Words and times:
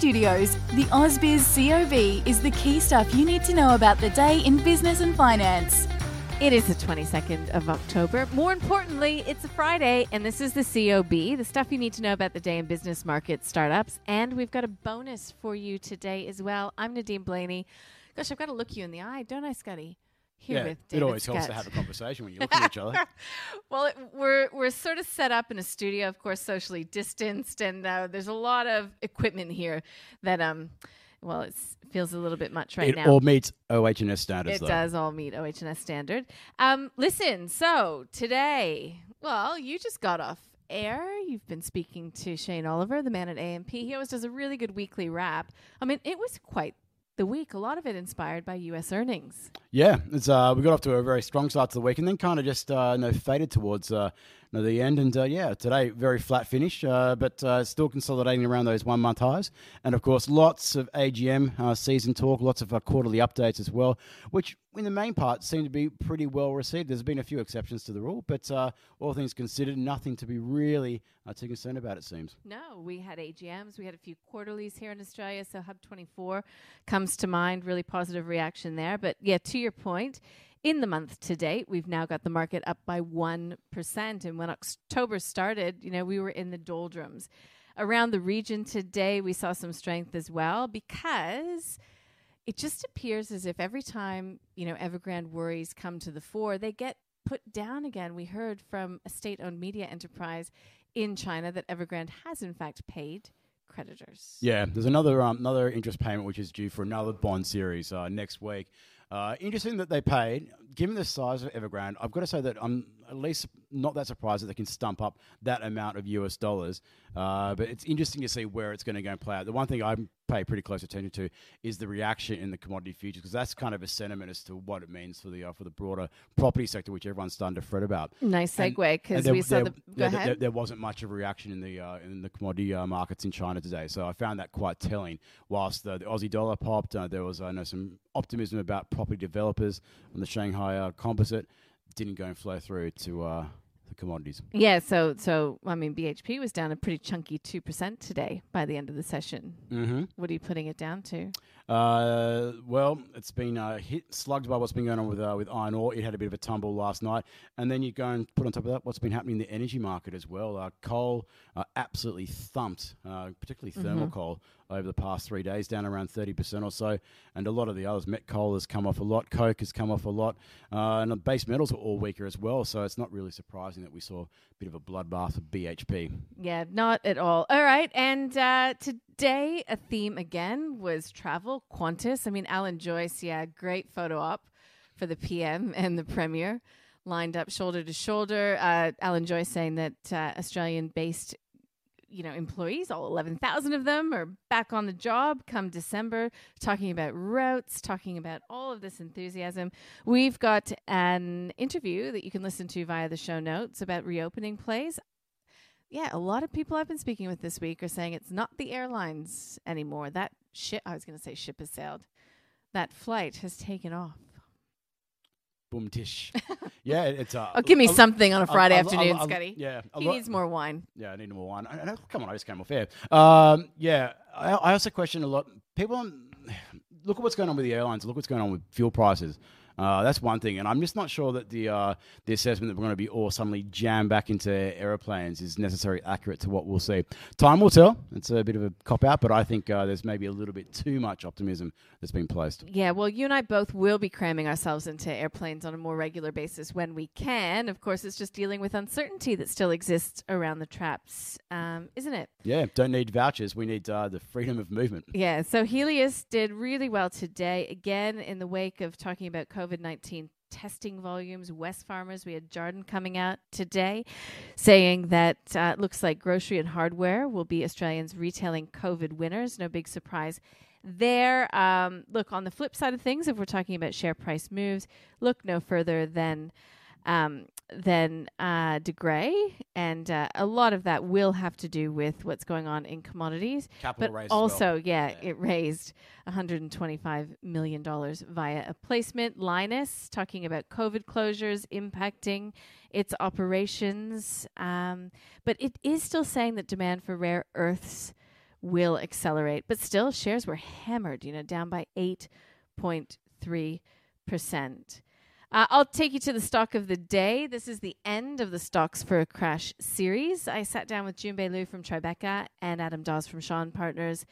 Studios, 0.00 0.54
the 0.68 0.84
AusBiz 0.84 1.44
COB 1.54 2.26
is 2.26 2.40
the 2.40 2.50
key 2.52 2.80
stuff 2.80 3.14
you 3.14 3.26
need 3.26 3.44
to 3.44 3.52
know 3.52 3.74
about 3.74 3.98
the 3.98 4.08
day 4.08 4.38
in 4.46 4.56
business 4.56 5.02
and 5.02 5.14
finance. 5.14 5.86
It 6.40 6.54
is 6.54 6.66
the 6.66 6.86
22nd 6.86 7.50
of 7.50 7.68
October. 7.68 8.26
More 8.32 8.50
importantly, 8.50 9.22
it's 9.26 9.44
a 9.44 9.48
Friday, 9.48 10.06
and 10.10 10.24
this 10.24 10.40
is 10.40 10.54
the 10.54 10.64
COB, 10.64 11.36
the 11.36 11.44
stuff 11.44 11.66
you 11.68 11.76
need 11.76 11.92
to 11.92 12.02
know 12.02 12.14
about 12.14 12.32
the 12.32 12.40
day 12.40 12.56
in 12.56 12.64
business 12.64 13.04
market 13.04 13.44
startups. 13.44 14.00
And 14.06 14.32
we've 14.32 14.50
got 14.50 14.64
a 14.64 14.68
bonus 14.68 15.34
for 15.42 15.54
you 15.54 15.78
today 15.78 16.26
as 16.28 16.40
well. 16.40 16.72
I'm 16.78 16.94
Nadine 16.94 17.22
Blaney. 17.22 17.66
Gosh, 18.16 18.32
I've 18.32 18.38
got 18.38 18.46
to 18.46 18.54
look 18.54 18.74
you 18.78 18.84
in 18.84 18.92
the 18.92 19.02
eye, 19.02 19.24
don't 19.24 19.44
I, 19.44 19.52
Scotty? 19.52 19.98
Here 20.42 20.56
yeah, 20.56 20.64
with 20.64 20.72
it 20.72 20.88
David 20.88 21.02
always 21.02 21.26
helps 21.26 21.46
to 21.46 21.52
have 21.52 21.66
a 21.66 21.70
conversation 21.70 22.24
when 22.24 22.32
you 22.32 22.40
look 22.40 22.54
at 22.54 22.72
each 22.72 22.78
other. 22.78 22.98
well, 23.70 23.84
it, 23.84 23.96
we're 24.14 24.48
we're 24.52 24.70
sort 24.70 24.98
of 24.98 25.06
set 25.06 25.30
up 25.30 25.50
in 25.50 25.58
a 25.58 25.62
studio, 25.62 26.08
of 26.08 26.18
course, 26.18 26.40
socially 26.40 26.82
distanced, 26.82 27.60
and 27.60 27.86
uh, 27.86 28.08
there's 28.10 28.26
a 28.26 28.32
lot 28.32 28.66
of 28.66 28.90
equipment 29.02 29.52
here 29.52 29.82
that 30.22 30.40
um, 30.40 30.70
well, 31.22 31.42
it 31.42 31.54
feels 31.90 32.14
a 32.14 32.18
little 32.18 32.38
bit 32.38 32.52
much 32.52 32.78
right 32.78 32.88
it 32.88 32.96
now. 32.96 33.04
It 33.04 33.08
all 33.08 33.20
meets 33.20 33.52
OH&S 33.68 34.20
standards, 34.20 34.56
It 34.56 34.60
though. 34.60 34.68
does 34.68 34.94
all 34.94 35.12
meet 35.12 35.34
OH&S 35.34 35.78
standard. 35.78 36.24
Um, 36.58 36.90
listen, 36.96 37.48
so 37.48 38.06
today, 38.12 39.02
well, 39.20 39.58
you 39.58 39.78
just 39.78 40.00
got 40.00 40.20
off 40.20 40.38
air. 40.70 41.06
You've 41.26 41.46
been 41.48 41.62
speaking 41.62 42.12
to 42.12 42.36
Shane 42.36 42.64
Oliver, 42.64 43.02
the 43.02 43.10
man 43.10 43.28
at 43.28 43.36
AMP. 43.36 43.70
He 43.70 43.92
always 43.92 44.08
does 44.08 44.24
a 44.24 44.30
really 44.30 44.56
good 44.56 44.74
weekly 44.74 45.08
wrap. 45.08 45.52
I 45.80 45.84
mean, 45.84 46.00
it 46.04 46.18
was 46.18 46.38
quite 46.42 46.74
the 47.20 47.26
week. 47.26 47.52
A 47.52 47.58
lot 47.58 47.76
of 47.76 47.84
it 47.84 47.94
inspired 47.94 48.46
by 48.46 48.54
U.S. 48.54 48.92
earnings. 48.92 49.50
Yeah, 49.72 49.98
it's 50.10 50.30
uh, 50.30 50.54
we 50.56 50.62
got 50.62 50.72
off 50.72 50.80
to 50.82 50.94
a 50.94 51.02
very 51.02 51.20
strong 51.20 51.50
start 51.50 51.68
to 51.70 51.74
the 51.74 51.82
week, 51.82 51.98
and 51.98 52.08
then 52.08 52.16
kind 52.16 52.38
of 52.40 52.46
just 52.46 52.70
uh, 52.70 52.94
you 52.96 53.02
know, 53.02 53.12
faded 53.12 53.50
towards 53.50 53.92
uh, 53.92 54.08
know, 54.52 54.62
the 54.62 54.80
end. 54.80 54.98
And 54.98 55.16
uh, 55.16 55.24
yeah, 55.24 55.54
today 55.54 55.90
very 55.90 56.18
flat 56.18 56.46
finish, 56.46 56.84
uh, 56.84 57.16
but 57.16 57.42
uh, 57.44 57.64
still 57.64 57.88
consolidating 57.88 58.44
around 58.44 58.64
those 58.64 58.84
one 58.84 59.00
month 59.00 59.18
highs. 59.18 59.50
And 59.84 59.94
of 59.94 60.02
course, 60.02 60.28
lots 60.28 60.76
of 60.76 60.88
AGM 60.94 61.58
uh, 61.58 61.74
season 61.74 62.14
talk, 62.14 62.40
lots 62.40 62.62
of 62.62 62.72
uh, 62.72 62.80
quarterly 62.80 63.18
updates 63.18 63.60
as 63.60 63.70
well, 63.70 63.98
which 64.30 64.56
in 64.76 64.84
the 64.84 64.90
main 64.90 65.14
part 65.14 65.42
seem 65.42 65.64
to 65.64 65.70
be 65.70 65.88
pretty 65.88 66.26
well 66.26 66.52
received. 66.52 66.88
There's 66.88 67.02
been 67.02 67.18
a 67.18 67.24
few 67.24 67.40
exceptions 67.40 67.84
to 67.84 67.92
the 67.92 68.00
rule, 68.00 68.24
but 68.26 68.50
uh, 68.50 68.70
all 68.98 69.14
things 69.14 69.34
considered, 69.34 69.76
nothing 69.76 70.16
to 70.16 70.26
be 70.26 70.38
really 70.38 71.02
too 71.34 71.46
concerned 71.46 71.78
about. 71.78 71.96
It 71.96 72.04
seems. 72.04 72.34
No, 72.44 72.80
we 72.82 72.98
had 72.98 73.18
AGMs. 73.18 73.78
We 73.78 73.84
had 73.84 73.94
a 73.94 73.98
few 73.98 74.16
quarterlies 74.26 74.76
here 74.76 74.90
in 74.90 75.00
Australia. 75.00 75.44
So 75.44 75.60
Hub 75.60 75.80
24 75.80 76.44
comes 76.86 77.16
to 77.18 77.26
mind. 77.26 77.64
Really 77.64 77.82
positive 77.82 78.26
reaction 78.26 78.76
there. 78.76 78.98
But 78.98 79.16
yeah, 79.20 79.38
to 79.38 79.58
your 79.58 79.70
point, 79.70 80.20
in 80.62 80.80
the 80.80 80.86
month 80.86 81.18
to 81.20 81.36
date, 81.36 81.68
we've 81.68 81.86
now 81.86 82.06
got 82.06 82.22
the 82.22 82.30
market 82.30 82.62
up 82.66 82.78
by 82.84 83.00
1%. 83.00 83.56
And 84.24 84.38
when 84.38 84.50
October 84.50 85.18
started, 85.18 85.76
you 85.80 85.90
know, 85.90 86.04
we 86.04 86.20
were 86.20 86.30
in 86.30 86.50
the 86.50 86.58
doldrums. 86.58 87.28
Around 87.78 88.10
the 88.10 88.20
region 88.20 88.64
today, 88.64 89.20
we 89.20 89.32
saw 89.32 89.52
some 89.52 89.72
strength 89.72 90.14
as 90.14 90.30
well 90.30 90.68
because 90.68 91.78
it 92.46 92.56
just 92.56 92.84
appears 92.84 93.30
as 93.30 93.46
if 93.46 93.58
every 93.58 93.82
time, 93.82 94.40
you 94.54 94.66
know, 94.66 94.74
Evergrande 94.74 95.30
worries 95.30 95.72
come 95.72 95.98
to 96.00 96.10
the 96.10 96.20
fore, 96.20 96.58
they 96.58 96.72
get 96.72 96.96
put 97.24 97.40
down 97.52 97.84
again. 97.84 98.14
We 98.14 98.26
heard 98.26 98.60
from 98.60 99.00
a 99.06 99.08
state 99.08 99.40
owned 99.42 99.60
media 99.60 99.86
enterprise 99.86 100.50
in 100.94 101.16
China 101.16 101.52
that 101.52 101.66
Evergrande 101.68 102.10
has 102.24 102.42
in 102.42 102.52
fact 102.52 102.86
paid 102.86 103.30
creditors. 103.68 104.36
Yeah, 104.40 104.66
there's 104.68 104.86
another 104.86 105.22
um, 105.22 105.38
another 105.38 105.70
interest 105.70 106.00
payment 106.00 106.24
which 106.24 106.38
is 106.38 106.52
due 106.52 106.68
for 106.68 106.82
another 106.82 107.12
bond 107.12 107.46
series 107.46 107.92
uh, 107.92 108.08
next 108.08 108.42
week. 108.42 108.66
Uh, 109.10 109.34
interesting 109.40 109.78
that 109.78 109.88
they 109.88 110.00
paid. 110.00 110.52
Given 110.74 110.94
the 110.94 111.04
size 111.04 111.42
of 111.42 111.52
Evergrande, 111.52 111.96
I've 112.00 112.10
got 112.10 112.20
to 112.20 112.26
say 112.26 112.40
that 112.40 112.56
I'm 112.60 112.86
at 113.10 113.16
least 113.16 113.46
not 113.72 113.94
that 113.94 114.06
surprised 114.06 114.42
that 114.42 114.46
they 114.46 114.54
can 114.54 114.66
stump 114.66 115.02
up 115.02 115.18
that 115.42 115.62
amount 115.62 115.96
of 115.96 116.06
US 116.06 116.36
dollars. 116.36 116.80
Uh, 117.14 117.54
but 117.54 117.68
it's 117.68 117.84
interesting 117.84 118.22
to 118.22 118.28
see 118.28 118.44
where 118.44 118.72
it's 118.72 118.84
going 118.84 118.94
to 118.96 119.02
go 119.02 119.10
and 119.10 119.20
play 119.20 119.36
out. 119.36 119.46
The 119.46 119.52
one 119.52 119.66
thing 119.66 119.82
I 119.82 119.96
pay 120.28 120.44
pretty 120.44 120.62
close 120.62 120.84
attention 120.84 121.10
to 121.10 121.28
is 121.64 121.76
the 121.76 121.88
reaction 121.88 122.38
in 122.38 122.52
the 122.52 122.58
commodity 122.58 122.92
futures 122.92 123.20
because 123.20 123.32
that's 123.32 123.52
kind 123.52 123.74
of 123.74 123.82
a 123.82 123.86
sentiment 123.88 124.30
as 124.30 124.44
to 124.44 124.54
what 124.54 124.84
it 124.84 124.88
means 124.88 125.20
for 125.20 125.28
the 125.28 125.42
uh, 125.42 125.52
for 125.52 125.64
the 125.64 125.70
broader 125.70 126.08
property 126.36 126.66
sector, 126.66 126.92
which 126.92 127.06
everyone's 127.06 127.34
starting 127.34 127.56
to 127.56 127.62
fret 127.62 127.82
about. 127.82 128.12
Nice 128.20 128.54
segue 128.54 128.76
because 128.94 129.28
we 129.28 129.42
saw 129.42 129.56
there- 129.56 129.64
the. 129.64 129.70
Go 129.70 129.76
yeah, 129.96 130.06
ahead. 130.06 130.28
There, 130.28 130.34
there 130.36 130.50
wasn't 130.52 130.78
much 130.78 131.02
of 131.02 131.10
a 131.10 131.14
reaction 131.14 131.50
in 131.50 131.60
the 131.60 131.80
uh, 131.80 131.98
in 131.98 132.22
the 132.22 132.30
commodity 132.30 132.72
uh, 132.74 132.86
markets 132.86 133.24
in 133.24 133.32
China 133.32 133.60
today, 133.60 133.88
so 133.88 134.06
I 134.06 134.12
found 134.12 134.38
that 134.38 134.52
quite 134.52 134.78
telling. 134.78 135.18
Whilst 135.48 135.82
the, 135.82 135.98
the 135.98 136.04
Aussie 136.04 136.30
dollar 136.30 136.54
popped, 136.54 136.94
uh, 136.94 137.08
there 137.08 137.24
was 137.24 137.40
I 137.40 137.50
know 137.50 137.64
some 137.64 137.98
optimism 138.14 138.58
about 138.58 138.90
property 138.90 139.16
developers 139.16 139.80
on 140.14 140.20
the 140.20 140.26
Shanghai 140.26 140.59
uh, 140.68 140.90
Composite. 140.92 141.46
Didn't 141.96 142.14
go 142.14 142.24
and 142.24 142.38
flow 142.38 142.58
through 142.60 142.92
to 142.92 143.22
uh, 143.24 143.44
the 143.88 143.94
commodities. 143.94 144.40
yeah, 144.52 144.78
so 144.78 145.14
so 145.18 145.58
I 145.66 145.74
mean 145.74 145.94
BHP 145.94 146.40
was 146.40 146.52
down 146.52 146.72
a 146.72 146.76
pretty 146.76 146.98
chunky 146.98 147.38
two 147.38 147.60
percent 147.60 148.00
today 148.00 148.42
by 148.52 148.64
the 148.64 148.76
end 148.76 148.88
of 148.88 148.96
the 148.96 149.02
session. 149.02 149.54
Mm-hmm. 149.70 150.04
What 150.16 150.30
are 150.30 150.32
you 150.32 150.40
putting 150.40 150.66
it 150.66 150.76
down 150.76 151.02
to? 151.02 151.30
Uh, 151.68 152.52
well, 152.66 153.00
it's 153.14 153.30
been 153.30 153.56
uh, 153.56 153.78
hit 153.78 154.12
slugged 154.12 154.48
by 154.48 154.56
what's 154.56 154.72
been 154.72 154.86
going 154.86 154.98
on 154.98 155.08
with 155.08 155.20
uh, 155.20 155.34
with 155.36 155.48
iron 155.48 155.74
ore. 155.74 155.94
It 155.94 156.02
had 156.02 156.14
a 156.14 156.18
bit 156.18 156.26
of 156.26 156.32
a 156.32 156.38
tumble 156.38 156.74
last 156.74 157.02
night, 157.02 157.24
and 157.58 157.70
then 157.70 157.82
you 157.82 157.92
go 157.92 158.08
and 158.08 158.32
put 158.34 158.46
on 158.46 158.52
top 158.52 158.64
of 158.64 158.72
that 158.72 158.84
what's 158.84 158.98
been 158.98 159.12
happening 159.12 159.34
in 159.34 159.38
the 159.38 159.50
energy 159.50 159.78
market 159.78 160.14
as 160.14 160.26
well. 160.26 160.56
Uh, 160.56 160.70
coal 160.82 161.28
uh, 161.56 161.64
absolutely 161.76 162.26
thumped, 162.26 162.94
uh, 163.08 163.30
particularly 163.40 163.72
thermal 163.72 164.08
coal 164.08 164.40
over 164.70 164.82
the 164.86 164.94
past 164.94 165.26
three 165.26 165.42
days, 165.42 165.68
down 165.68 165.84
around 165.84 166.10
thirty 166.10 166.32
percent 166.32 166.64
or 166.64 166.70
so, 166.70 166.98
and 167.34 167.46
a 167.46 167.50
lot 167.50 167.68
of 167.68 167.76
the 167.76 167.86
others. 167.86 168.06
Met 168.06 168.26
coal 168.26 168.54
has 168.54 168.66
come 168.66 168.86
off 168.86 169.00
a 169.00 169.04
lot, 169.04 169.30
coke 169.30 169.60
has 169.60 169.72
come 169.72 169.90
off 169.90 170.04
a 170.04 170.10
lot, 170.10 170.36
uh, 170.72 170.98
and 170.98 171.10
the 171.10 171.16
base 171.16 171.46
metals 171.46 171.72
are 171.72 171.76
all 171.76 171.98
weaker 171.98 172.26
as 172.26 172.38
well. 172.38 172.64
So 172.64 172.84
it's 172.84 172.98
not 172.98 173.12
really 173.12 173.30
surprising 173.30 173.82
that 173.82 173.92
we 173.92 174.00
saw 174.00 174.22
a 174.22 174.26
bit 174.58 174.68
of 174.68 174.74
a 174.74 174.80
bloodbath 174.80 175.36
of 175.36 175.44
BHP. 175.50 176.12
Yeah, 176.40 176.64
not 176.70 177.00
at 177.04 177.18
all. 177.18 177.46
All 177.50 177.62
right. 177.62 177.90
And 177.94 178.36
uh, 178.36 178.74
today, 178.80 179.64
a 179.68 179.76
theme 179.76 180.18
again 180.18 180.78
was 180.78 181.10
travel, 181.10 181.64
Qantas. 181.72 182.26
I 182.26 182.30
mean, 182.30 182.46
Alan 182.46 182.78
Joyce, 182.78 183.22
yeah, 183.22 183.46
great 183.46 183.90
photo 183.90 184.18
op 184.18 184.46
for 184.96 185.06
the 185.06 185.16
PM 185.16 185.72
and 185.76 185.98
the 185.98 186.04
Premier 186.04 186.60
lined 187.04 187.36
up 187.36 187.50
shoulder 187.50 187.82
to 187.82 187.92
shoulder. 187.92 188.58
Uh, 188.60 188.92
Alan 189.00 189.26
Joyce 189.26 189.48
saying 189.48 189.76
that 189.76 189.94
uh, 190.12 190.32
Australian 190.38 190.88
based 190.88 191.34
you 192.10 192.22
know, 192.22 192.32
employees, 192.32 192.90
all 192.90 193.06
11,000 193.06 193.72
of 193.72 193.84
them 193.84 194.12
are 194.12 194.26
back 194.48 194.72
on 194.72 194.86
the 194.86 194.92
job 194.92 195.46
come 195.46 195.68
December, 195.68 196.30
talking 196.60 196.90
about 196.90 197.12
routes, 197.14 197.80
talking 197.80 198.18
about 198.18 198.42
all 198.50 198.72
of 198.72 198.80
this 198.80 199.00
enthusiasm. 199.00 199.70
We've 200.04 200.38
got 200.38 200.72
an 200.88 201.52
interview 201.56 202.12
that 202.12 202.24
you 202.24 202.30
can 202.30 202.42
listen 202.42 202.68
to 202.68 202.84
via 202.84 203.08
the 203.08 203.16
show 203.16 203.40
notes 203.40 203.80
about 203.80 204.04
reopening 204.04 204.56
plays 204.56 204.98
yeah, 205.90 206.08
a 206.12 206.18
lot 206.18 206.44
of 206.44 206.52
people 206.52 206.76
I've 206.76 206.86
been 206.86 206.98
speaking 206.98 207.26
with 207.26 207.42
this 207.42 207.60
week 207.60 207.82
are 207.82 207.88
saying 207.88 208.12
it's 208.12 208.30
not 208.30 208.50
the 208.56 208.70
airlines 208.70 209.58
anymore. 209.66 210.08
That 210.08 210.30
ship, 210.52 210.82
I 210.86 210.94
was 210.94 211.04
going 211.04 211.18
to 211.18 211.22
say 211.22 211.34
ship 211.34 211.58
has 211.58 211.70
sailed. 211.70 212.02
That 212.72 212.92
flight 212.92 213.36
has 213.36 213.56
taken 213.56 213.92
off. 213.92 214.29
Boom 215.70 215.88
tish. 215.88 216.32
yeah, 216.82 217.04
it's. 217.04 217.34
Uh, 217.36 217.48
Oh, 217.54 217.62
give 217.62 217.78
me 217.78 217.84
a- 217.84 217.88
something 217.88 218.34
on 218.34 218.40
a 218.40 218.44
a- 218.44 218.46
Friday 218.48 218.74
a- 218.74 218.78
a- 218.78 218.80
afternoon, 218.80 219.16
a- 219.16 219.22
Scotty. 219.22 219.54
Yeah, 219.56 219.82
a 219.94 220.00
He 220.00 220.08
needs 220.08 220.28
more 220.28 220.46
wine. 220.48 220.82
Yeah, 220.96 221.12
I 221.12 221.16
need 221.16 221.32
more 221.32 221.46
wine. 221.46 221.66
I, 221.68 221.92
I, 221.92 221.94
come 222.08 222.24
on, 222.24 222.28
I 222.28 222.32
just 222.32 222.44
came 222.44 222.60
off 222.60 222.70
air. 222.72 222.88
Um, 223.12 223.68
yeah, 223.78 224.14
I, 224.34 224.50
I 224.50 224.72
also 224.72 224.90
question 224.90 225.22
a 225.22 225.28
lot. 225.28 225.46
People 225.76 226.10
look 227.04 227.18
at 227.18 227.22
what's 227.22 227.36
going 227.36 227.48
on 227.48 227.54
with 227.56 227.64
the 227.64 227.72
airlines. 227.74 228.04
Look 228.04 228.16
what's 228.16 228.26
going 228.26 228.42
on 228.42 228.50
with 228.50 228.62
fuel 228.70 228.90
prices. 228.90 229.38
Uh, 229.78 230.02
that's 230.02 230.20
one 230.20 230.40
thing, 230.40 230.58
and 230.58 230.68
I'm 230.68 230.80
just 230.80 230.96
not 230.96 231.10
sure 231.10 231.32
that 231.32 231.48
the 231.48 231.68
uh, 231.68 231.94
the 232.26 232.32
assessment 232.32 232.70
that 232.70 232.76
we're 232.76 232.84
going 232.84 232.92
to 232.92 232.96
be 232.96 233.08
all 233.08 233.30
suddenly 233.30 233.62
jammed 233.70 234.08
back 234.08 234.30
into 234.30 234.50
aeroplanes 234.50 235.40
is 235.40 235.58
necessarily 235.58 236.02
accurate 236.04 236.40
to 236.40 236.50
what 236.50 236.66
we'll 236.66 236.80
see. 236.80 237.04
Time 237.36 237.60
will 237.60 237.70
tell. 237.70 237.96
It's 238.14 238.30
a 238.30 238.44
bit 238.44 238.56
of 238.56 238.64
a 238.64 238.72
cop 238.84 239.04
out, 239.04 239.20
but 239.20 239.30
I 239.30 239.44
think 239.44 239.70
uh, 239.70 239.86
there's 239.86 240.04
maybe 240.04 240.26
a 240.26 240.32
little 240.32 240.54
bit 240.54 240.72
too 240.72 241.00
much 241.00 241.24
optimism 241.24 241.72
that's 242.00 242.12
been 242.12 242.26
placed. 242.26 242.64
Yeah, 242.66 242.90
well, 242.90 243.08
you 243.08 243.24
and 243.24 243.32
I 243.34 243.42
both 243.42 243.74
will 243.74 243.98
be 243.98 244.08
cramming 244.08 244.46
ourselves 244.46 244.86
into 244.86 245.12
airplanes 245.12 245.64
on 245.64 245.74
a 245.74 245.78
more 245.78 245.96
regular 245.96 246.32
basis 246.32 246.74
when 246.74 246.94
we 246.94 247.08
can. 247.08 247.68
Of 247.68 247.80
course, 247.80 248.04
it's 248.04 248.16
just 248.16 248.32
dealing 248.32 248.60
with 248.60 248.74
uncertainty 248.74 249.34
that 249.36 249.48
still 249.48 249.70
exists 249.70 250.22
around 250.28 250.58
the 250.58 250.66
traps, 250.66 251.38
um, 251.50 251.88
isn't 251.96 252.14
it? 252.14 252.28
Yeah, 252.42 252.66
don't 252.74 252.92
need 252.92 253.10
vouchers. 253.10 253.54
We 253.54 253.66
need 253.66 253.88
uh, 253.88 254.08
the 254.08 254.20
freedom 254.20 254.58
of 254.58 254.70
movement. 254.70 255.04
Yeah, 255.14 255.42
so 255.42 255.64
Healius 255.64 256.24
did 256.30 256.52
really 256.52 256.88
well 256.88 257.10
today, 257.10 257.66
again, 257.68 258.18
in 258.18 258.38
the 258.38 258.46
wake 258.46 258.80
of 258.80 258.96
talking 258.96 259.26
about 259.26 259.48
COVID 259.48 259.69
19 259.78 260.30
testing 260.50 261.00
volumes. 261.00 261.50
Wesfarmers, 261.50 262.26
we 262.26 262.34
had 262.34 262.50
Jarden 262.50 262.86
coming 262.86 263.16
out 263.16 263.38
today 263.50 264.04
saying 264.56 265.08
that 265.08 265.38
uh, 265.54 265.74
it 265.74 265.80
looks 265.80 266.02
like 266.02 266.18
grocery 266.18 266.58
and 266.58 266.70
hardware 266.70 267.28
will 267.28 267.44
be 267.44 267.64
Australians 267.64 268.16
retailing 268.16 268.66
COVID 268.66 269.12
winners. 269.12 269.58
No 269.58 269.68
big 269.68 269.86
surprise 269.86 270.40
there. 270.82 271.54
Um, 271.54 272.04
look, 272.10 272.32
on 272.32 272.44
the 272.44 272.50
flip 272.50 272.74
side 272.74 272.94
of 272.94 273.00
things, 273.00 273.28
if 273.28 273.36
we're 273.36 273.44
talking 273.44 273.74
about 273.74 273.94
share 273.94 274.14
price 274.14 274.50
moves, 274.50 274.88
look 275.20 275.44
no 275.44 275.60
further 275.60 276.06
than 276.06 276.52
um, 277.06 277.46
than 277.72 278.28
uh, 278.38 278.78
De 278.80 278.92
Grey, 278.92 279.32
and 279.76 280.10
uh, 280.10 280.28
a 280.34 280.44
lot 280.46 280.72
of 280.72 280.82
that 280.84 281.04
will 281.04 281.32
have 281.32 281.56
to 281.58 281.68
do 281.68 281.92
with 281.92 282.24
what's 282.24 282.44
going 282.44 282.66
on 282.66 282.84
in 282.84 283.02
commodities. 283.02 283.68
Capital 283.80 284.12
but 284.14 284.24
as 284.24 284.30
well. 284.30 284.38
also, 284.40 284.74
yeah, 284.84 285.10
Yeah. 285.22 285.28
it 285.30 285.38
raised 285.38 285.92
125 286.24 287.36
million 287.42 287.82
dollars 287.82 288.24
via 288.28 288.64
a 288.68 288.74
placement. 288.74 289.38
Lynas 289.38 290.08
talking 290.10 290.44
about 290.44 290.68
COVID 290.68 291.04
closures 291.04 291.64
impacting 291.72 292.52
its 292.90 293.14
operations, 293.20 294.46
um, 294.56 295.10
but 295.44 295.56
it 295.60 295.78
is 295.82 296.02
still 296.02 296.24
saying 296.24 296.56
that 296.56 296.66
demand 296.66 297.04
for 297.04 297.16
rare 297.16 297.44
earths 297.54 298.14
will 298.62 298.98
accelerate. 298.98 299.64
But 299.68 299.78
still, 299.78 300.10
shares 300.10 300.46
were 300.46 300.56
hammered. 300.56 301.24
You 301.24 301.32
know, 301.32 301.42
down 301.42 301.68
by 301.68 301.86
8.3 301.96 303.80
percent. 304.26 305.00
Uh, 305.52 305.66
I'll 305.68 305.84
take 305.84 306.12
you 306.12 306.20
to 306.20 306.32
the 306.32 306.40
stock 306.40 306.76
of 306.76 306.86
the 306.86 306.96
day. 306.96 307.48
This 307.48 307.66
is 307.66 307.80
the 307.80 307.96
end 308.04 308.40
of 308.40 308.52
the 308.52 308.58
Stocks 308.60 309.02
for 309.02 309.18
a 309.18 309.26
Crash 309.26 309.74
series. 309.80 310.46
I 310.46 310.62
sat 310.62 310.86
down 310.86 311.04
with 311.04 311.16
Junbei 311.16 311.50
Liu 311.50 311.66
from 311.66 311.82
Tribeca 311.82 312.46
and 312.62 312.80
Adam 312.80 313.02
Dawes 313.02 313.26
from 313.26 313.40
Shaw 313.40 313.60
and 313.60 313.74
Partners. 313.74 314.26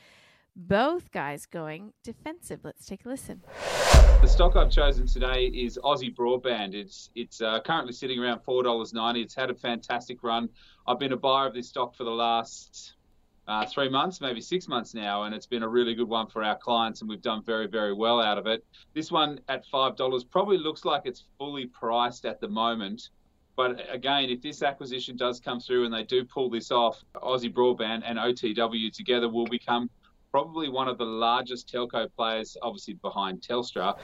Both 0.54 1.10
guys 1.10 1.44
going 1.44 1.92
defensive. 2.04 2.60
Let's 2.62 2.86
take 2.86 3.04
a 3.04 3.08
listen. 3.08 3.42
The 4.20 4.28
stock 4.28 4.54
I've 4.54 4.70
chosen 4.70 5.08
today 5.08 5.46
is 5.46 5.76
Aussie 5.82 6.14
Broadband. 6.14 6.74
It's 6.74 7.10
it's 7.16 7.40
uh, 7.40 7.60
currently 7.64 7.92
sitting 7.92 8.20
around 8.20 8.40
four 8.42 8.62
dollars 8.62 8.92
ninety. 8.92 9.20
It's 9.20 9.34
had 9.34 9.50
a 9.50 9.54
fantastic 9.54 10.22
run. 10.22 10.48
I've 10.86 11.00
been 11.00 11.12
a 11.12 11.16
buyer 11.16 11.48
of 11.48 11.54
this 11.54 11.68
stock 11.68 11.96
for 11.96 12.04
the 12.04 12.10
last 12.10 12.94
uh, 13.48 13.64
three 13.66 13.88
months, 13.88 14.20
maybe 14.20 14.40
six 14.40 14.68
months 14.68 14.94
now, 14.94 15.24
and 15.24 15.34
it's 15.34 15.46
been 15.46 15.62
a 15.62 15.68
really 15.68 15.94
good 15.94 16.08
one 16.08 16.26
for 16.26 16.44
our 16.44 16.56
clients, 16.56 17.00
and 17.00 17.08
we've 17.08 17.22
done 17.22 17.42
very 17.42 17.66
very 17.66 17.94
well 17.94 18.20
out 18.20 18.38
of 18.38 18.46
it. 18.46 18.64
This 18.94 19.10
one 19.10 19.40
at 19.48 19.64
five 19.66 19.96
dollars 19.96 20.22
probably 20.22 20.58
looks 20.58 20.84
like 20.84 21.02
it's 21.06 21.24
fully 21.38 21.66
priced 21.66 22.26
at 22.26 22.40
the 22.40 22.48
moment. 22.48 23.08
But 23.56 23.80
again, 23.92 24.30
if 24.30 24.40
this 24.40 24.62
acquisition 24.62 25.16
does 25.16 25.40
come 25.40 25.58
through 25.58 25.84
and 25.84 25.92
they 25.92 26.04
do 26.04 26.24
pull 26.24 26.48
this 26.48 26.70
off, 26.70 27.02
Aussie 27.16 27.52
Broadband 27.52 28.02
and 28.04 28.16
OTW 28.16 28.92
together 28.92 29.28
will 29.28 29.46
become 29.46 29.90
probably 30.30 30.68
one 30.68 30.86
of 30.86 30.96
the 30.96 31.04
largest 31.04 31.72
telco 31.72 32.06
players, 32.14 32.56
obviously 32.62 32.94
behind 32.94 33.40
Telstra. 33.40 33.98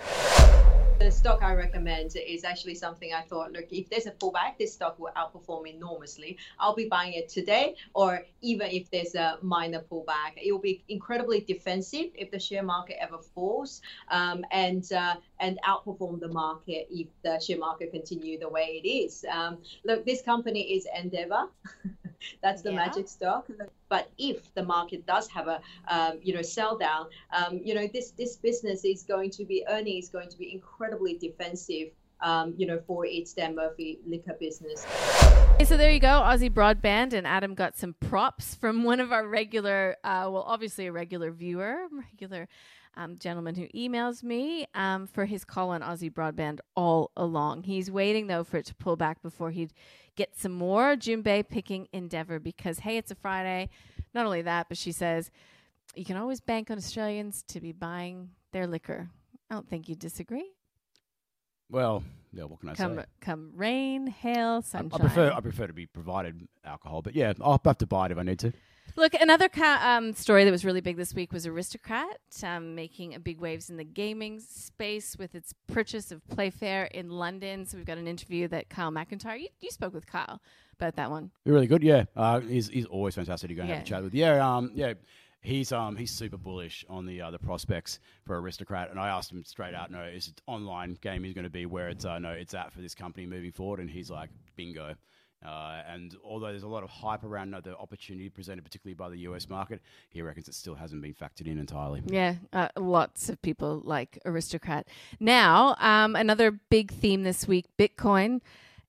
The 1.01 1.11
stock 1.11 1.43
I 1.43 1.55
recommend 1.55 2.13
is 2.17 2.45
actually 2.45 2.77
something 2.77 3.13
I 3.13 3.23
thought, 3.23 3.53
look, 3.53 3.67
if 3.71 3.91
there's 3.91 4.07
a 4.07 4.13
pullback, 4.13 4.59
this 4.59 4.73
stock 4.73 4.99
will 4.99 5.11
outperform 5.17 5.69
enormously. 5.69 6.39
I'll 6.59 6.75
be 6.75 6.89
buying 6.89 7.15
it 7.15 7.29
today, 7.29 7.75
or 7.95 8.25
even 8.41 8.71
if 8.71 8.91
there's 8.91 9.15
a 9.15 9.39
minor 9.43 9.81
pullback, 9.81 10.33
it 10.37 10.53
will 10.53 10.61
be 10.61 10.85
incredibly 10.89 11.41
defensive 11.41 12.07
if 12.15 12.31
the 12.31 12.39
share 12.39 12.63
market 12.63 12.97
ever 13.03 13.19
falls, 13.19 13.83
um, 14.11 14.45
and 14.51 14.91
uh, 14.93 15.17
and 15.41 15.59
outperform 15.67 16.21
the 16.21 16.29
market 16.29 16.87
if 16.91 17.09
the 17.23 17.39
share 17.41 17.59
market 17.59 17.91
continue 17.91 18.39
the 18.39 18.49
way 18.49 18.81
it 18.83 18.89
is. 18.89 19.25
Um, 19.31 19.59
look, 19.85 20.07
this 20.07 20.23
company 20.23 20.75
is 20.77 20.87
Endeavour. 20.97 21.49
That's 22.43 22.63
the 22.63 22.71
Yeah. 22.71 22.77
magic 22.77 23.09
stock. 23.09 23.49
But 23.89 24.11
if 24.19 24.53
the 24.55 24.63
market 24.63 25.07
does 25.07 25.29
have 25.29 25.49
a 25.49 25.61
um, 25.89 26.19
you 26.23 26.35
know 26.35 26.43
sell 26.43 26.77
down, 26.77 27.07
um, 27.33 27.61
you 27.63 27.75
know 27.75 27.89
this 27.93 28.11
this 28.13 28.37
business 28.37 28.85
is 28.85 29.03
going 29.03 29.31
to 29.31 29.45
be 29.45 29.65
earning 29.69 29.99
is 29.99 30.09
going 30.09 30.29
to 30.29 30.39
be 30.39 30.53
incredibly 30.53 31.17
defensive. 31.19 31.89
Um, 32.21 32.55
you 32.57 32.67
know, 32.67 32.81
for 32.87 33.05
its 33.05 33.35
Dan 33.35 33.55
Murphy 33.55 33.99
liquor 34.07 34.35
business. 34.41 34.87
Okay, 35.57 35.65
so 35.65 35.77
there 35.77 35.91
you 35.91 35.99
go, 35.99 36.23
Aussie 36.23 36.49
Broadband, 36.49 37.13
and 37.13 37.27
Adam 37.27 37.55
got 37.55 37.77
some 37.77 37.95
props 38.01 38.55
from 38.55 38.83
one 38.83 38.99
of 38.99 39.13
our 39.13 39.27
regular, 39.27 39.97
uh, 40.05 40.31
well, 40.31 40.45
obviously 40.47 40.87
a 40.87 40.93
regular 40.93 41.33
viewer, 41.33 41.77
regular 41.93 42.49
um, 42.97 43.19
gentleman 43.19 43.55
who 43.55 43.67
emails 43.69 44.23
me 44.23 44.67
um, 44.75 45.07
for 45.07 45.25
his 45.25 45.45
call 45.45 45.71
on 45.71 45.81
Aussie 45.81 46.13
Broadband 46.13 46.61
all 46.77 47.11
along. 47.17 47.65
He's 47.65 47.91
waiting 47.91 48.27
though 48.27 48.45
for 48.45 48.59
it 48.59 48.67
to 48.67 48.75
pull 48.75 48.97
back 48.97 49.23
before 49.23 49.51
he'd 49.51 49.73
get 50.17 50.37
some 50.37 50.53
more. 50.53 50.97
Junbei 50.97 51.49
picking 51.49 51.89
Endeavour 51.93 52.39
because 52.39 52.81
hey, 52.81 52.97
it's 52.97 53.11
a 53.11 53.15
Friday. 53.17 53.69
Not 54.15 54.27
only 54.27 54.43
that, 54.43 54.69
but 54.69 54.79
she 54.79 54.93
says 54.93 55.31
you 55.95 56.05
can 56.05 56.17
always 56.17 56.41
bank 56.41 56.71
on 56.71 56.79
Australians 56.79 57.45
to 57.49 57.61
be 57.61 57.73
buying 57.73 58.31
their 58.53 58.67
liquor. 58.67 59.11
I 59.51 59.55
don't 59.55 59.69
think 59.69 59.89
you 59.89 59.95
disagree. 59.95 60.51
Well, 61.71 62.03
yeah, 62.33 62.45
what 62.45 62.61
can 62.61 62.69
I 62.71 62.75
Come 62.75 62.97
say? 62.97 63.05
come 63.21 63.53
rain, 63.55 64.07
hail, 64.07 64.59
I, 64.59 64.61
sunshine. 64.61 64.91
I 64.93 64.99
prefer 64.99 65.33
I 65.33 65.41
prefer 65.41 65.67
to 65.67 65.73
be 65.73 65.87
provided 65.87 66.47
alcohol, 66.65 67.03
but 67.03 67.15
yeah, 67.15 67.33
I'll 67.41 67.61
have 67.65 67.79
to 67.79 67.87
buy 67.87 68.07
it 68.07 68.13
if 68.13 68.19
I 68.19 68.23
need 68.23 68.39
to. 68.41 68.53
Look, 68.97 69.15
another 69.15 69.49
ca- 69.49 69.81
um, 69.83 70.13
story 70.13 70.45
that 70.45 70.53
was 70.53 70.65
really 70.65 70.81
big 70.81 70.97
this 70.97 71.15
week 71.15 71.33
was 71.33 71.47
Aristocrat 71.47 72.21
um, 72.45 72.77
making 72.77 73.15
a 73.15 73.19
big 73.19 73.41
waves 73.41 73.69
in 73.69 73.77
the 73.77 73.85
gaming 73.85 74.39
space 74.39 75.17
with 75.19 75.35
its 75.35 75.53
purchase 75.67 76.13
of 76.13 76.25
Playfair 76.29 76.85
in 76.85 77.09
London. 77.09 77.67
So 77.67 77.77
we've 77.77 77.87
got 77.87 77.99
an 77.99 78.07
interview 78.07 78.47
that 78.49 78.69
Kyle 78.69 78.93
Macintyre, 78.93 79.37
you, 79.37 79.49
you 79.61 79.71
spoke 79.71 79.95
with 79.95 80.07
Kyle 80.07 80.41
about 80.75 80.95
that 80.95 81.11
one. 81.11 81.33
You're 81.45 81.55
really 81.57 81.67
good, 81.67 81.83
yeah. 81.83 82.05
Uh, 82.15 82.39
he's 82.41 82.69
he's 82.69 82.87
always 82.87 83.17
fantastic 83.17 83.49
to 83.49 83.55
go 83.55 83.63
and 83.63 83.71
have 83.71 83.83
a 83.83 83.85
chat 83.85 84.03
with. 84.03 84.15
Yeah, 84.15 84.57
um, 84.57 84.71
yeah. 84.75 84.95
He's 85.45 85.73
um 85.73 85.97
he's 85.97 86.11
super 86.11 86.39
bullish 86.39 86.85
on 86.89 87.05
the 87.05 87.21
uh, 87.21 87.31
the 87.31 87.39
prospects 87.39 88.01
for 88.25 88.41
Aristocrat, 88.41 88.91
and 88.91 88.99
I 88.99 89.09
asked 89.09 89.31
him 89.31 89.45
straight 89.45 89.75
out, 89.75 89.91
no, 89.91 90.03
is 90.03 90.29
it 90.29 90.41
online 90.47 90.97
gaming 91.03 91.35
going 91.35 91.45
to 91.45 91.51
be 91.51 91.67
where 91.67 91.89
it's 91.89 92.07
uh, 92.07 92.19
no 92.19 92.31
it's 92.31 92.55
at 92.55 92.73
for 92.73 92.81
this 92.81 92.95
company 92.95 93.27
moving 93.27 93.53
forward? 93.53 93.79
And 93.81 93.91
he's 93.91 94.11
like, 94.11 94.31
bingo. 94.57 94.95
Uh, 95.45 95.83
and 95.87 96.17
although 96.25 96.47
there's 96.47 96.63
a 96.63 96.69
lot 96.69 96.83
of 96.83 96.89
hype 96.89 97.23
around 97.23 97.55
the 97.65 97.77
opportunity 97.77 98.31
presented, 98.31 98.65
particularly 98.65 98.95
by 98.95 99.11
the 99.11 99.19
US 99.29 99.49
market, 99.49 99.83
he 100.09 100.23
reckons 100.23 100.49
it 100.49 100.55
still 100.55 100.75
hasn't 100.75 101.03
been 101.03 101.13
factored 101.13 101.47
in 101.47 101.59
entirely. 101.59 102.03
Yeah, 102.07 102.37
uh, 102.53 102.69
lots 102.79 103.29
of 103.29 103.41
people 103.43 103.83
like 103.85 104.19
Aristocrat. 104.25 104.89
Now, 105.21 105.77
um, 105.79 106.17
another 106.17 106.51
big 106.51 106.91
theme 106.91 107.23
this 107.23 107.47
week 107.47 107.67
Bitcoin. 107.79 108.41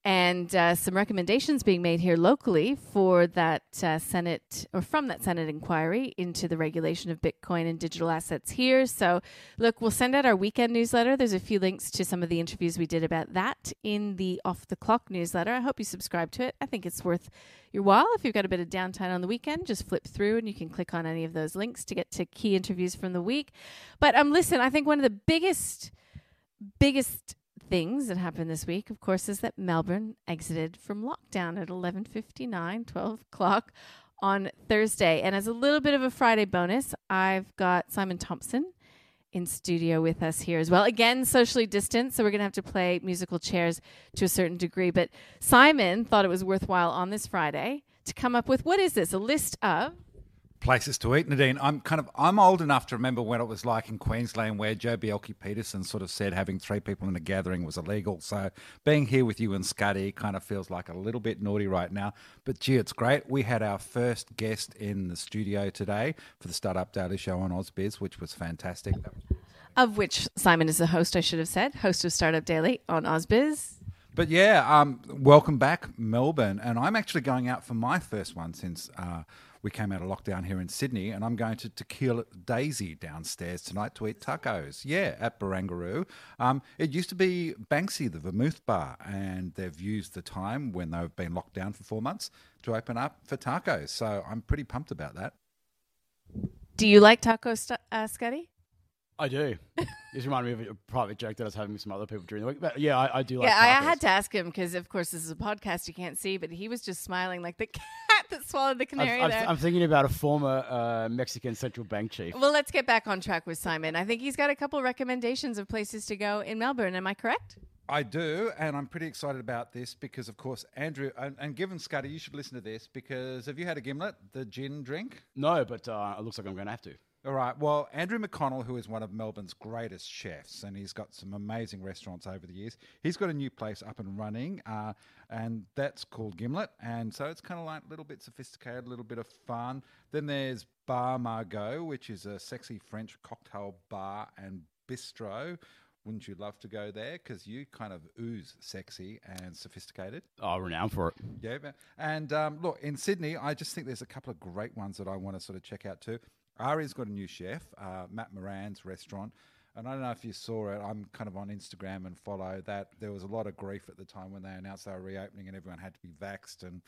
And 0.06 0.54
uh, 0.54 0.76
some 0.76 0.94
recommendations 0.94 1.64
being 1.64 1.82
made 1.82 1.98
here 1.98 2.16
locally 2.16 2.76
for 2.76 3.26
that 3.26 3.64
uh, 3.82 3.98
Senate 3.98 4.64
or 4.72 4.80
from 4.80 5.08
that 5.08 5.24
Senate 5.24 5.48
inquiry 5.48 6.14
into 6.16 6.46
the 6.46 6.56
regulation 6.56 7.10
of 7.10 7.20
Bitcoin 7.20 7.68
and 7.68 7.76
digital 7.76 8.08
assets 8.08 8.52
here. 8.52 8.86
So, 8.86 9.20
look, 9.58 9.80
we'll 9.80 9.90
send 9.90 10.14
out 10.14 10.24
our 10.24 10.36
weekend 10.36 10.72
newsletter. 10.72 11.16
There's 11.16 11.32
a 11.32 11.40
few 11.40 11.58
links 11.58 11.90
to 11.90 12.04
some 12.04 12.22
of 12.22 12.28
the 12.28 12.38
interviews 12.38 12.78
we 12.78 12.86
did 12.86 13.02
about 13.02 13.32
that 13.32 13.72
in 13.82 14.14
the 14.14 14.40
Off 14.44 14.68
the 14.68 14.76
Clock 14.76 15.10
newsletter. 15.10 15.52
I 15.52 15.58
hope 15.58 15.80
you 15.80 15.84
subscribe 15.84 16.30
to 16.32 16.44
it. 16.44 16.54
I 16.60 16.66
think 16.66 16.86
it's 16.86 17.04
worth 17.04 17.28
your 17.72 17.82
while. 17.82 18.06
If 18.14 18.24
you've 18.24 18.32
got 18.32 18.44
a 18.44 18.48
bit 18.48 18.60
of 18.60 18.68
downtime 18.68 19.12
on 19.12 19.22
the 19.22 19.26
weekend, 19.26 19.66
just 19.66 19.88
flip 19.88 20.04
through 20.06 20.38
and 20.38 20.46
you 20.46 20.54
can 20.54 20.68
click 20.68 20.94
on 20.94 21.04
any 21.04 21.24
of 21.24 21.32
those 21.32 21.56
links 21.56 21.84
to 21.84 21.96
get 21.96 22.12
to 22.12 22.24
key 22.26 22.54
interviews 22.54 22.94
from 22.94 23.12
the 23.12 23.20
week. 23.20 23.50
But 23.98 24.14
um, 24.14 24.30
listen, 24.30 24.60
I 24.60 24.70
think 24.70 24.86
one 24.86 25.00
of 25.00 25.02
the 25.02 25.10
biggest, 25.10 25.90
biggest 26.78 27.34
things 27.68 28.08
that 28.08 28.16
happened 28.16 28.50
this 28.50 28.66
week, 28.66 28.90
of 28.90 29.00
course, 29.00 29.28
is 29.28 29.40
that 29.40 29.58
Melbourne 29.58 30.16
exited 30.26 30.76
from 30.76 31.02
lockdown 31.02 31.60
at 31.60 31.68
11:59, 31.68 32.84
12 32.84 33.20
o'clock 33.20 33.72
on 34.22 34.50
Thursday. 34.68 35.20
And 35.20 35.34
as 35.34 35.46
a 35.46 35.52
little 35.52 35.80
bit 35.80 35.94
of 35.94 36.02
a 36.02 36.10
Friday 36.10 36.44
bonus, 36.44 36.94
I've 37.10 37.54
got 37.56 37.92
Simon 37.92 38.18
Thompson 38.18 38.72
in 39.32 39.44
studio 39.44 40.00
with 40.00 40.22
us 40.22 40.40
here 40.42 40.58
as 40.58 40.70
well. 40.70 40.84
Again, 40.84 41.24
socially 41.24 41.66
distanced, 41.66 42.16
so 42.16 42.24
we're 42.24 42.30
going 42.30 42.38
to 42.38 42.44
have 42.44 42.52
to 42.52 42.62
play 42.62 43.00
musical 43.02 43.38
chairs 43.38 43.80
to 44.16 44.24
a 44.24 44.28
certain 44.28 44.56
degree. 44.56 44.90
But 44.90 45.10
Simon 45.40 46.04
thought 46.04 46.24
it 46.24 46.28
was 46.28 46.42
worthwhile 46.42 46.90
on 46.90 47.10
this 47.10 47.26
Friday 47.26 47.82
to 48.06 48.14
come 48.14 48.34
up 48.34 48.48
with 48.48 48.64
what 48.64 48.80
is 48.80 48.94
this? 48.94 49.12
A 49.12 49.18
list 49.18 49.58
of 49.62 49.92
places 50.60 50.98
to 50.98 51.14
eat. 51.16 51.28
Nadine, 51.28 51.58
I'm 51.60 51.80
kind 51.80 51.98
of 51.98 52.10
I'm 52.14 52.38
old 52.38 52.60
enough 52.62 52.86
to 52.86 52.96
remember 52.96 53.22
when 53.22 53.40
it 53.40 53.44
was 53.44 53.64
like 53.64 53.88
in 53.88 53.98
Queensland 53.98 54.58
where 54.58 54.74
Joh 54.74 54.96
Bjelke-Petersen 54.96 55.84
sort 55.84 56.02
of 56.02 56.10
said 56.10 56.32
having 56.32 56.58
three 56.58 56.80
people 56.80 57.08
in 57.08 57.16
a 57.16 57.20
gathering 57.20 57.64
was 57.64 57.76
illegal. 57.76 58.20
So 58.20 58.50
being 58.84 59.06
here 59.06 59.24
with 59.24 59.40
you 59.40 59.54
and 59.54 59.64
Scotty 59.64 60.12
kind 60.12 60.36
of 60.36 60.42
feels 60.42 60.70
like 60.70 60.88
a 60.88 60.96
little 60.96 61.20
bit 61.20 61.40
naughty 61.42 61.66
right 61.66 61.92
now. 61.92 62.14
But 62.44 62.60
gee, 62.60 62.76
it's 62.76 62.92
great. 62.92 63.28
We 63.28 63.42
had 63.42 63.62
our 63.62 63.78
first 63.78 64.36
guest 64.36 64.74
in 64.74 65.08
the 65.08 65.16
studio 65.16 65.70
today 65.70 66.14
for 66.40 66.48
the 66.48 66.54
Startup 66.54 66.92
Daily 66.92 67.16
Show 67.16 67.38
on 67.40 67.50
Ausbiz, 67.50 67.96
which 67.96 68.20
was 68.20 68.32
fantastic. 68.32 68.94
of 69.76 69.96
which 69.96 70.26
Simon 70.36 70.68
is 70.68 70.78
the 70.78 70.86
host, 70.86 71.16
I 71.16 71.20
should 71.20 71.38
have 71.38 71.48
said, 71.48 71.74
host 71.76 72.04
of 72.04 72.12
Startup 72.12 72.44
Daily 72.44 72.80
on 72.88 73.04
AusBiz. 73.04 73.74
But 74.14 74.30
yeah, 74.30 74.64
um, 74.66 75.00
welcome 75.10 75.58
back, 75.58 75.90
Melbourne. 75.98 76.58
And 76.62 76.78
I'm 76.78 76.96
actually 76.96 77.20
going 77.20 77.48
out 77.48 77.66
for 77.66 77.74
my 77.74 77.98
first 77.98 78.34
one 78.34 78.54
since 78.54 78.88
uh, 78.96 79.24
we 79.66 79.70
came 79.70 79.90
out 79.90 80.00
of 80.00 80.06
lockdown 80.06 80.46
here 80.46 80.60
in 80.60 80.68
Sydney. 80.68 81.10
And 81.10 81.24
I'm 81.24 81.34
going 81.34 81.56
to 81.56 81.68
Tequila 81.68 82.22
Daisy 82.44 82.94
downstairs 82.94 83.62
tonight 83.62 83.96
to 83.96 84.06
eat 84.06 84.20
tacos. 84.20 84.82
Yeah, 84.84 85.16
at 85.18 85.40
Barangaroo. 85.40 86.06
Um, 86.38 86.62
it 86.78 86.90
used 86.90 87.08
to 87.08 87.16
be 87.16 87.52
Banksii, 87.68 88.12
the 88.12 88.20
Vermouth 88.20 88.64
Bar. 88.64 88.96
And 89.04 89.54
they've 89.54 89.80
used 89.80 90.14
the 90.14 90.22
time 90.22 90.70
when 90.70 90.92
they've 90.92 91.16
been 91.16 91.34
locked 91.34 91.54
down 91.54 91.72
for 91.72 91.82
four 91.82 92.00
months 92.00 92.30
to 92.62 92.76
open 92.76 92.96
up 92.96 93.18
for 93.24 93.36
tacos. 93.36 93.88
So 93.88 94.22
I'm 94.30 94.40
pretty 94.40 94.62
pumped 94.62 94.92
about 94.92 95.16
that. 95.16 95.32
Do 96.76 96.86
you 96.86 97.00
like 97.00 97.20
tacos, 97.20 97.76
uh, 97.90 98.06
Scotty? 98.06 98.50
I 99.18 99.28
do. 99.28 99.56
this 99.76 100.24
reminded 100.24 100.58
me 100.58 100.64
of 100.66 100.70
a 100.72 100.74
private 100.90 101.16
joke 101.18 101.36
that 101.36 101.44
I 101.44 101.46
was 101.46 101.54
having 101.54 101.72
with 101.72 101.80
some 101.82 101.92
other 101.92 102.06
people 102.06 102.24
during 102.26 102.42
the 102.42 102.48
week. 102.48 102.60
But 102.60 102.78
yeah, 102.78 102.98
I, 102.98 103.18
I 103.18 103.22
do 103.22 103.38
like 103.38 103.48
yeah, 103.48 103.56
I, 103.58 103.66
I 103.80 103.82
had 103.82 104.00
to 104.02 104.08
ask 104.08 104.34
him 104.34 104.46
because, 104.46 104.74
of 104.74 104.88
course, 104.88 105.10
this 105.10 105.24
is 105.24 105.30
a 105.30 105.34
podcast 105.34 105.88
you 105.88 105.94
can't 105.94 106.18
see, 106.18 106.36
but 106.36 106.50
he 106.50 106.68
was 106.68 106.82
just 106.82 107.02
smiling 107.02 107.40
like 107.42 107.56
the 107.56 107.66
cat 107.66 107.82
that 108.30 108.46
swallowed 108.48 108.78
the 108.78 108.82
I've- 108.82 108.90
canary 108.90 109.20
I've- 109.22 109.32
there. 109.32 109.48
I'm 109.48 109.56
thinking 109.56 109.84
about 109.84 110.04
a 110.04 110.08
former 110.10 110.64
uh, 110.68 111.08
Mexican 111.10 111.54
central 111.54 111.84
bank 111.86 112.10
chief. 112.10 112.34
well, 112.34 112.52
let's 112.52 112.70
get 112.70 112.86
back 112.86 113.06
on 113.06 113.20
track 113.20 113.46
with 113.46 113.56
Simon. 113.58 113.96
I 113.96 114.04
think 114.04 114.20
he's 114.20 114.36
got 114.36 114.50
a 114.50 114.54
couple 114.56 114.82
recommendations 114.82 115.56
of 115.58 115.66
places 115.68 116.04
to 116.06 116.16
go 116.16 116.40
in 116.40 116.58
Melbourne. 116.58 116.94
Am 116.94 117.06
I 117.06 117.14
correct? 117.14 117.56
I 117.88 118.02
do, 118.02 118.50
and 118.58 118.76
I'm 118.76 118.88
pretty 118.88 119.06
excited 119.06 119.40
about 119.40 119.72
this 119.72 119.94
because, 119.94 120.28
of 120.28 120.36
course, 120.36 120.64
Andrew 120.74 121.10
and, 121.16 121.36
and 121.38 121.54
given 121.54 121.78
Scotty, 121.78 122.08
you 122.08 122.18
should 122.18 122.34
listen 122.34 122.56
to 122.56 122.60
this 122.60 122.88
because 122.92 123.46
have 123.46 123.60
you 123.60 123.64
had 123.64 123.78
a 123.78 123.80
gimlet, 123.80 124.16
the 124.32 124.44
gin 124.44 124.82
drink? 124.82 125.22
No, 125.36 125.64
but 125.64 125.88
uh, 125.88 126.16
it 126.18 126.22
looks 126.22 126.36
like 126.36 126.48
I'm 126.48 126.54
going 126.54 126.66
to 126.66 126.72
have 126.72 126.82
to. 126.82 126.94
All 127.26 127.32
right. 127.32 127.58
Well, 127.58 127.88
Andrew 127.92 128.20
McConnell, 128.20 128.64
who 128.64 128.76
is 128.76 128.88
one 128.88 129.02
of 129.02 129.12
Melbourne's 129.12 129.52
greatest 129.52 130.08
chefs, 130.08 130.62
and 130.62 130.76
he's 130.76 130.92
got 130.92 131.12
some 131.12 131.34
amazing 131.34 131.82
restaurants 131.82 132.24
over 132.24 132.46
the 132.46 132.52
years, 132.52 132.76
he's 133.02 133.16
got 133.16 133.30
a 133.30 133.34
new 133.34 133.50
place 133.50 133.82
up 133.82 133.98
and 133.98 134.16
running, 134.16 134.62
uh, 134.64 134.92
and 135.28 135.64
that's 135.74 136.04
called 136.04 136.36
Gimlet. 136.36 136.70
And 136.80 137.12
so 137.12 137.24
it's 137.24 137.40
kind 137.40 137.58
of 137.58 137.66
like 137.66 137.82
a 137.84 137.90
little 137.90 138.04
bit 138.04 138.22
sophisticated, 138.22 138.86
a 138.86 138.88
little 138.88 139.04
bit 139.04 139.18
of 139.18 139.26
fun. 139.44 139.82
Then 140.12 140.26
there's 140.26 140.66
Bar 140.86 141.18
Margot, 141.18 141.82
which 141.82 142.10
is 142.10 142.26
a 142.26 142.38
sexy 142.38 142.78
French 142.78 143.20
cocktail 143.24 143.74
bar 143.88 144.28
and 144.38 144.60
bistro. 144.88 145.58
Wouldn't 146.04 146.28
you 146.28 146.36
love 146.38 146.60
to 146.60 146.68
go 146.68 146.92
there? 146.92 147.18
Because 147.18 147.44
you 147.44 147.66
kind 147.72 147.92
of 147.92 148.02
ooze 148.20 148.54
sexy 148.60 149.18
and 149.42 149.56
sophisticated. 149.56 150.22
Oh, 150.40 150.58
renowned 150.58 150.92
for 150.92 151.08
it. 151.08 151.14
Yeah, 151.42 151.72
and 151.98 152.32
um, 152.32 152.60
look 152.62 152.78
in 152.82 152.96
Sydney, 152.96 153.36
I 153.36 153.54
just 153.54 153.74
think 153.74 153.88
there's 153.88 154.02
a 154.02 154.06
couple 154.06 154.30
of 154.30 154.38
great 154.38 154.76
ones 154.76 154.98
that 154.98 155.08
I 155.08 155.16
want 155.16 155.36
to 155.36 155.44
sort 155.44 155.56
of 155.56 155.64
check 155.64 155.84
out 155.84 156.00
too. 156.00 156.20
Aria's 156.58 156.92
got 156.92 157.06
a 157.06 157.12
new 157.12 157.26
chef, 157.26 157.62
uh, 157.78 158.06
Matt 158.10 158.32
Moran's 158.32 158.84
restaurant, 158.84 159.32
and 159.74 159.86
I 159.86 159.92
don't 159.92 160.02
know 160.02 160.10
if 160.10 160.24
you 160.24 160.32
saw 160.32 160.70
it. 160.70 160.80
I'm 160.82 161.06
kind 161.12 161.28
of 161.28 161.36
on 161.36 161.48
Instagram 161.48 162.06
and 162.06 162.18
follow 162.18 162.62
that. 162.64 162.88
There 162.98 163.12
was 163.12 163.22
a 163.22 163.26
lot 163.26 163.46
of 163.46 163.56
grief 163.56 163.88
at 163.88 163.96
the 163.96 164.04
time 164.04 164.32
when 164.32 164.42
they 164.42 164.50
announced 164.50 164.86
they 164.86 164.92
were 164.92 165.00
reopening, 165.00 165.48
and 165.48 165.56
everyone 165.56 165.78
had 165.78 165.94
to 165.94 166.00
be 166.00 166.08
vaxxed, 166.08 166.62
and 166.62 166.80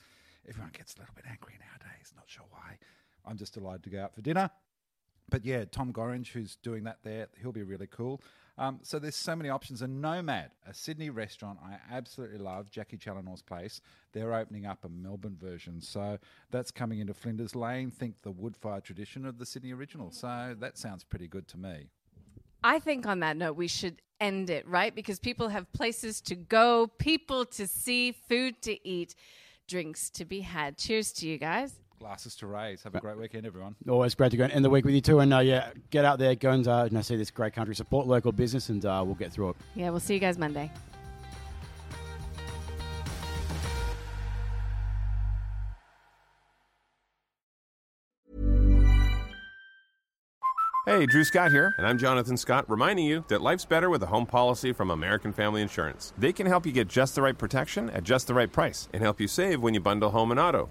everyone 0.49 0.73
gets 0.73 0.95
a 0.97 1.01
little 1.01 1.15
bit 1.15 1.25
angry 1.29 1.55
nowadays. 1.61 2.13
Not 2.17 2.25
sure 2.27 2.47
why. 2.51 2.79
I'm 3.27 3.37
just 3.37 3.55
delighted 3.55 3.83
to 3.85 3.91
go 3.91 4.03
out 4.03 4.15
for 4.15 4.23
dinner. 4.23 4.51
But 5.31 5.45
yeah, 5.45 5.65
Tom 5.65 5.93
Gorringe, 5.93 6.29
who's 6.29 6.57
doing 6.57 6.85
that 6.85 6.99
there, 7.03 7.29
he'll 7.41 7.53
be 7.53 7.63
really 7.63 7.87
cool. 7.87 8.21
Um, 8.57 8.81
so 8.83 8.99
there's 8.99 9.15
so 9.15 9.37
many 9.37 9.51
options. 9.51 9.83
And 9.83 10.03
Nomad, 10.03 10.51
a 10.67 10.75
Sydney 10.75 11.11
restaurant 11.11 11.59
I 11.65 11.77
absolutely 11.95 12.39
love, 12.39 12.71
Jacqui 12.71 12.99
Challinor's 12.99 13.43
place. 13.43 13.81
They're 14.13 14.35
opening 14.35 14.67
up 14.67 14.85
a 14.85 14.89
Melbourne 14.89 15.37
version. 15.41 15.81
So 15.81 16.19
that's 16.51 16.71
coming 16.71 16.99
into 16.99 17.15
Flinders 17.15 17.55
Lane. 17.55 17.91
Think 17.91 18.23
the 18.23 18.33
wood 18.33 18.57
fire 18.57 18.81
tradition 18.81 19.25
of 19.25 19.39
the 19.39 19.47
Sydney 19.47 19.73
original. 19.73 20.11
So 20.11 20.57
that 20.59 20.77
sounds 20.77 21.05
pretty 21.05 21.29
good 21.29 21.47
to 21.49 21.59
me. 21.59 21.91
I 22.65 22.81
think 22.81 23.07
on 23.07 23.21
that 23.21 23.37
note, 23.37 23.55
we 23.55 23.69
should 23.69 24.03
end 24.21 24.51
it, 24.51 24.67
right? 24.67 24.93
Because 24.93 25.21
people 25.21 25.49
have 25.49 25.73
places 25.73 26.21
to 26.23 26.35
go, 26.35 26.89
people 26.99 27.45
to 27.47 27.69
see, 27.69 28.11
food 28.11 28.61
to 28.63 28.89
eat, 28.89 29.15
drinks 29.69 30.11
to 30.11 30.25
be 30.25 30.41
had. 30.41 30.77
Cheers 30.77 31.13
to 31.13 31.29
you 31.29 31.39
guys. 31.39 31.75
Glasses 31.99 32.37
to 32.37 32.47
raise. 32.47 32.83
Have 32.85 32.95
a 32.95 33.01
great 33.01 33.19
weekend, 33.19 33.45
everyone. 33.45 33.75
Always 33.89 34.15
great 34.15 34.31
to 34.31 34.37
go 34.37 34.45
and 34.45 34.53
end 34.53 34.65
the 34.65 34.71
week 34.71 34.85
with 34.85 34.95
you 34.95 35.01
too. 35.01 35.19
And 35.19 35.35
uh, 35.35 35.41
yeah, 35.41 35.71
get 35.91 36.05
out 36.05 36.19
there, 36.19 36.35
go 36.37 36.51
and 36.51 36.67
uh, 36.67 36.87
you 36.89 36.95
know, 36.95 37.03
see 37.03 37.17
this 37.17 37.31
great 37.31 37.55
country, 37.55 37.75
support 37.75 38.07
local 38.07 38.31
business, 38.31 38.69
and 38.69 38.85
uh, 38.85 39.03
we'll 39.05 39.17
get 39.17 39.33
through 39.33 39.51
it. 39.51 39.57
Yeah, 39.75 39.91
we'll 39.91 40.01
see 40.01 40.15
you 40.15 40.21
guys 40.21 40.39
Monday. 40.39 40.71
Hey, 50.87 51.05
Drew 51.05 51.23
Scott 51.23 51.51
here, 51.51 51.75
and 51.77 51.87
I'm 51.87 51.99
Jonathan 51.99 52.39
Scott, 52.39 52.65
reminding 52.71 53.05
you 53.05 53.23
that 53.29 53.43
life's 53.43 53.67
better 53.67 53.91
with 53.91 54.03
a 54.03 54.07
home 54.07 54.25
policy 54.25 54.73
from 54.73 54.91
American 54.91 55.35
Family 55.35 55.61
Insurance. 55.61 56.15
They 56.17 56.33
can 56.33 56.47
help 56.47 56.65
you 56.65 56.73
get 56.73 56.89
just 56.89 57.15
the 57.15 57.21
right 57.21 57.37
protection 57.37 57.91
at 57.91 58.05
just 58.05 58.27
the 58.27 58.33
right 58.33 58.51
price 58.51 58.89
and 58.95 59.03
help 59.03 59.21
you 59.21 59.29
save 59.29 59.61
when 59.61 59.75
you 59.75 59.81
bundle 59.81 60.11
home 60.11 60.31
and 60.31 60.41
auto. 60.41 60.71